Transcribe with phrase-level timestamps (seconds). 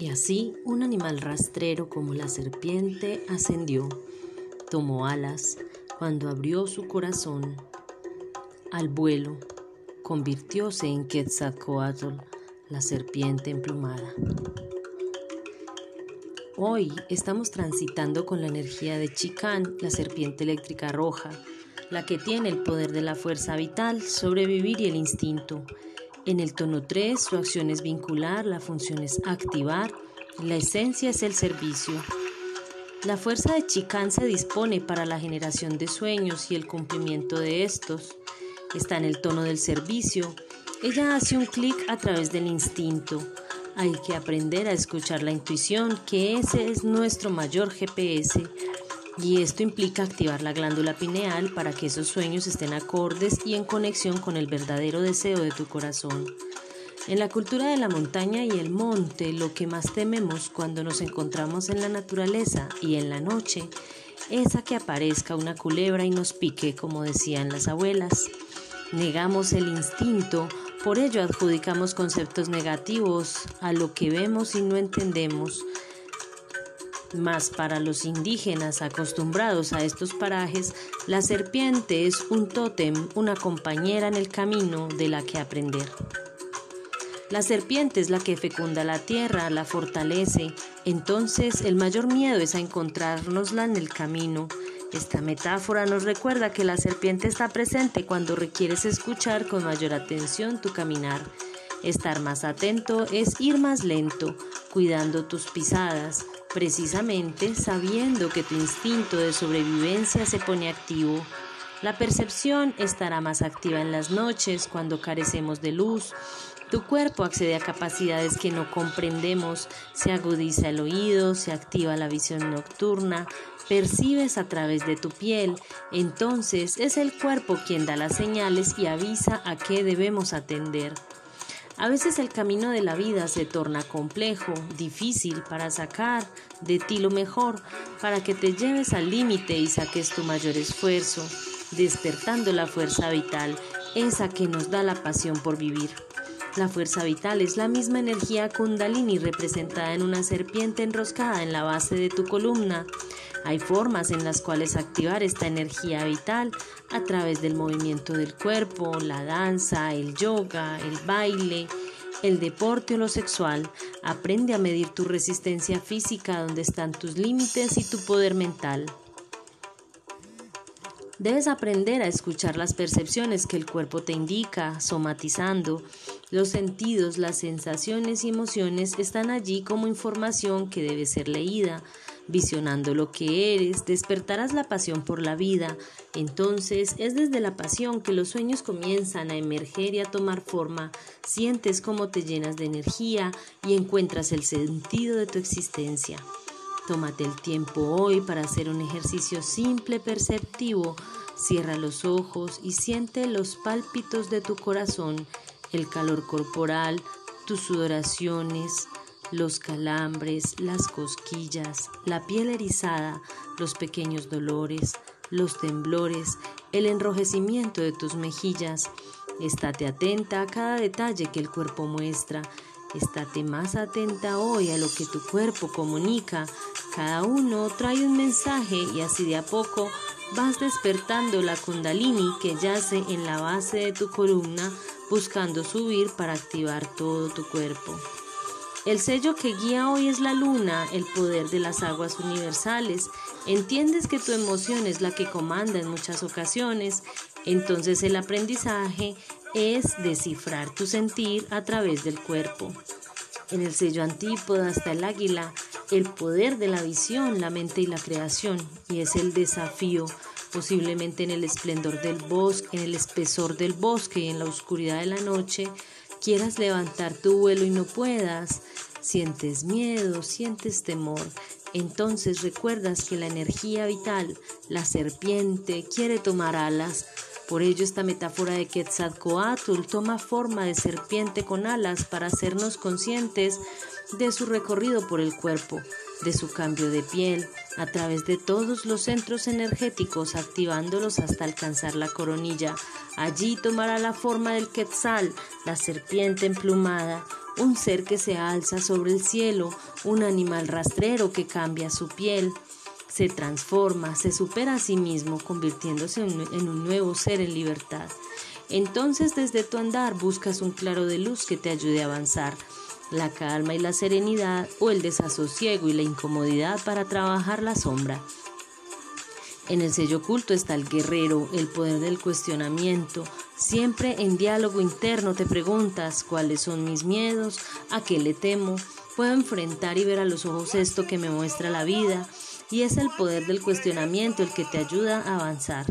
[0.00, 3.86] Y así un animal rastrero como la serpiente ascendió,
[4.70, 5.58] tomó alas,
[5.98, 7.54] cuando abrió su corazón
[8.72, 9.36] al vuelo,
[10.02, 12.14] convirtióse en Quetzalcoatl,
[12.70, 14.14] la serpiente emplumada.
[16.56, 21.30] Hoy estamos transitando con la energía de Chicán, la serpiente eléctrica roja,
[21.90, 25.62] la que tiene el poder de la fuerza vital, sobrevivir y el instinto.
[26.30, 29.92] En el tono 3 su acción es vincular, la función es activar,
[30.40, 31.94] la esencia es el servicio.
[33.02, 37.64] La fuerza de Chicán se dispone para la generación de sueños y el cumplimiento de
[37.64, 38.16] estos.
[38.76, 40.32] Está en el tono del servicio.
[40.84, 43.20] Ella hace un clic a través del instinto.
[43.74, 48.40] Hay que aprender a escuchar la intuición, que ese es nuestro mayor GPS
[49.22, 53.64] y esto implica activar la glándula pineal para que esos sueños estén acordes y en
[53.64, 56.26] conexión con el verdadero deseo de tu corazón.
[57.06, 61.00] En la cultura de la montaña y el monte, lo que más tememos cuando nos
[61.00, 63.68] encontramos en la naturaleza y en la noche
[64.30, 68.28] es a que aparezca una culebra y nos pique, como decían las abuelas.
[68.92, 70.48] Negamos el instinto,
[70.84, 75.64] por ello adjudicamos conceptos negativos a lo que vemos y no entendemos
[77.14, 80.74] mas para los indígenas acostumbrados a estos parajes,
[81.06, 85.88] la serpiente es un tótem, una compañera en el camino de la que aprender.
[87.30, 90.52] La serpiente es la que fecunda la tierra, la fortalece,
[90.84, 94.48] entonces el mayor miedo es a encontrárnosla en el camino.
[94.92, 100.60] Esta metáfora nos recuerda que la serpiente está presente cuando requieres escuchar con mayor atención
[100.60, 101.22] tu caminar.
[101.84, 104.34] Estar más atento es ir más lento,
[104.72, 111.24] cuidando tus pisadas, precisamente sabiendo que tu instinto de sobrevivencia se pone activo.
[111.82, 116.12] La percepción estará más activa en las noches cuando carecemos de luz.
[116.70, 122.06] Tu cuerpo accede a capacidades que no comprendemos, se agudiza el oído, se activa la
[122.06, 123.26] visión nocturna,
[123.68, 125.56] percibes a través de tu piel,
[125.90, 130.92] entonces es el cuerpo quien da las señales y avisa a qué debemos atender.
[131.80, 136.22] A veces el camino de la vida se torna complejo, difícil para sacar
[136.60, 137.62] de ti lo mejor,
[138.02, 141.26] para que te lleves al límite y saques tu mayor esfuerzo,
[141.70, 143.56] despertando la fuerza vital,
[143.94, 145.88] esa que nos da la pasión por vivir.
[146.56, 151.62] La fuerza vital es la misma energía kundalini representada en una serpiente enroscada en la
[151.62, 152.84] base de tu columna.
[153.44, 156.52] Hay formas en las cuales activar esta energía vital
[156.90, 161.66] a través del movimiento del cuerpo, la danza, el yoga, el baile,
[162.22, 163.68] el deporte o lo sexual.
[164.02, 168.86] Aprende a medir tu resistencia física, donde están tus límites y tu poder mental.
[171.20, 175.82] Debes aprender a escuchar las percepciones que el cuerpo te indica, somatizando.
[176.30, 181.82] Los sentidos, las sensaciones y emociones están allí como información que debe ser leída,
[182.30, 185.76] visionando lo que eres, despertarás la pasión por la vida.
[186.14, 190.92] Entonces es desde la pasión que los sueños comienzan a emerger y a tomar forma.
[191.26, 193.32] Sientes cómo te llenas de energía
[193.66, 196.18] y encuentras el sentido de tu existencia.
[196.88, 200.96] Tómate el tiempo hoy para hacer un ejercicio simple, perceptivo.
[201.36, 205.26] Cierra los ojos y siente los pálpitos de tu corazón,
[205.72, 207.00] el calor corporal,
[207.46, 208.88] tus sudoraciones,
[209.32, 213.20] los calambres, las cosquillas, la piel erizada,
[213.58, 214.94] los pequeños dolores,
[215.30, 216.38] los temblores,
[216.72, 218.90] el enrojecimiento de tus mejillas.
[219.40, 222.42] Estate atenta a cada detalle que el cuerpo muestra.
[222.94, 226.46] Estate más atenta hoy a lo que tu cuerpo comunica.
[226.94, 229.88] Cada uno trae un mensaje y así de a poco
[230.36, 234.70] vas despertando la kundalini que yace en la base de tu columna
[235.08, 237.96] buscando subir para activar todo tu cuerpo.
[238.86, 243.10] El sello que guía hoy es la luna, el poder de las aguas universales.
[243.46, 247.02] Entiendes que tu emoción es la que comanda en muchas ocasiones,
[247.44, 249.16] entonces el aprendizaje
[249.54, 252.72] es descifrar tu sentir a través del cuerpo.
[253.50, 255.52] En el sello antípoda está el águila,
[255.90, 258.56] el poder de la visión, la mente y la creación,
[258.88, 260.06] y es el desafío,
[260.52, 265.00] posiblemente en el esplendor del bosque, en el espesor del bosque y en la oscuridad
[265.00, 265.68] de la noche,
[266.20, 268.62] quieras levantar tu vuelo y no puedas,
[269.00, 271.22] sientes miedo, sientes temor,
[271.72, 274.36] entonces recuerdas que la energía vital,
[274.68, 277.06] la serpiente, quiere tomar alas.
[277.48, 283.58] Por ello esta metáfora de Quetzalcoatl toma forma de serpiente con alas para hacernos conscientes
[284.18, 285.80] de su recorrido por el cuerpo,
[286.22, 291.94] de su cambio de piel, a través de todos los centros energéticos, activándolos hasta alcanzar
[291.94, 292.74] la coronilla.
[293.16, 295.32] Allí tomará la forma del quetzal,
[295.64, 297.24] la serpiente emplumada,
[297.58, 299.70] un ser que se alza sobre el cielo,
[300.04, 302.52] un animal rastrero que cambia su piel,
[303.08, 308.08] se transforma, se supera a sí mismo, convirtiéndose en un nuevo ser en libertad.
[308.70, 312.56] Entonces desde tu andar buscas un claro de luz que te ayude a avanzar,
[313.10, 318.22] la calma y la serenidad o el desasosiego y la incomodidad para trabajar la sombra.
[319.68, 323.24] En el sello oculto está el guerrero, el poder del cuestionamiento.
[323.56, 327.58] Siempre en diálogo interno te preguntas cuáles son mis miedos,
[327.90, 328.76] a qué le temo,
[329.16, 332.28] puedo enfrentar y ver a los ojos esto que me muestra la vida,
[332.70, 335.86] y es el poder del cuestionamiento el que te ayuda a avanzar.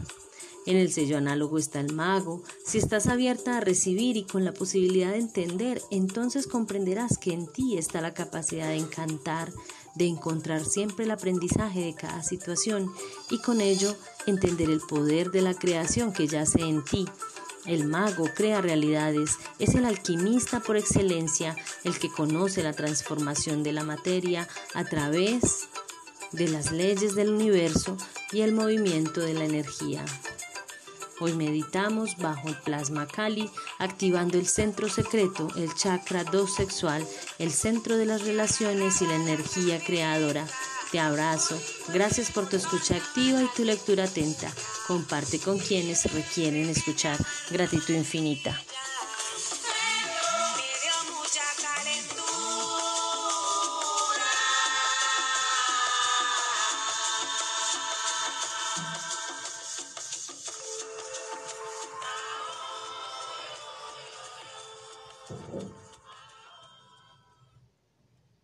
[0.70, 2.44] En el sello análogo está el mago.
[2.64, 7.48] Si estás abierta a recibir y con la posibilidad de entender, entonces comprenderás que en
[7.48, 9.52] ti está la capacidad de encantar,
[9.96, 12.88] de encontrar siempre el aprendizaje de cada situación
[13.32, 13.96] y con ello
[14.28, 17.08] entender el poder de la creación que yace en ti.
[17.66, 23.74] El mago crea realidades, es el alquimista por excelencia, el que conoce la transformación de
[23.74, 25.68] la materia a través
[26.32, 27.98] de las leyes del universo
[28.32, 30.06] y el movimiento de la energía.
[31.22, 37.06] Hoy meditamos bajo el plasma Kali, activando el centro secreto, el chakra 2 sexual,
[37.40, 40.46] el centro de las relaciones y la energía creadora.
[40.92, 41.60] Te abrazo.
[41.94, 44.52] Gracias por tu escucha activa y tu lectura atenta.
[44.88, 47.18] Comparte con quienes requieren escuchar.
[47.52, 48.60] Gratitud infinita.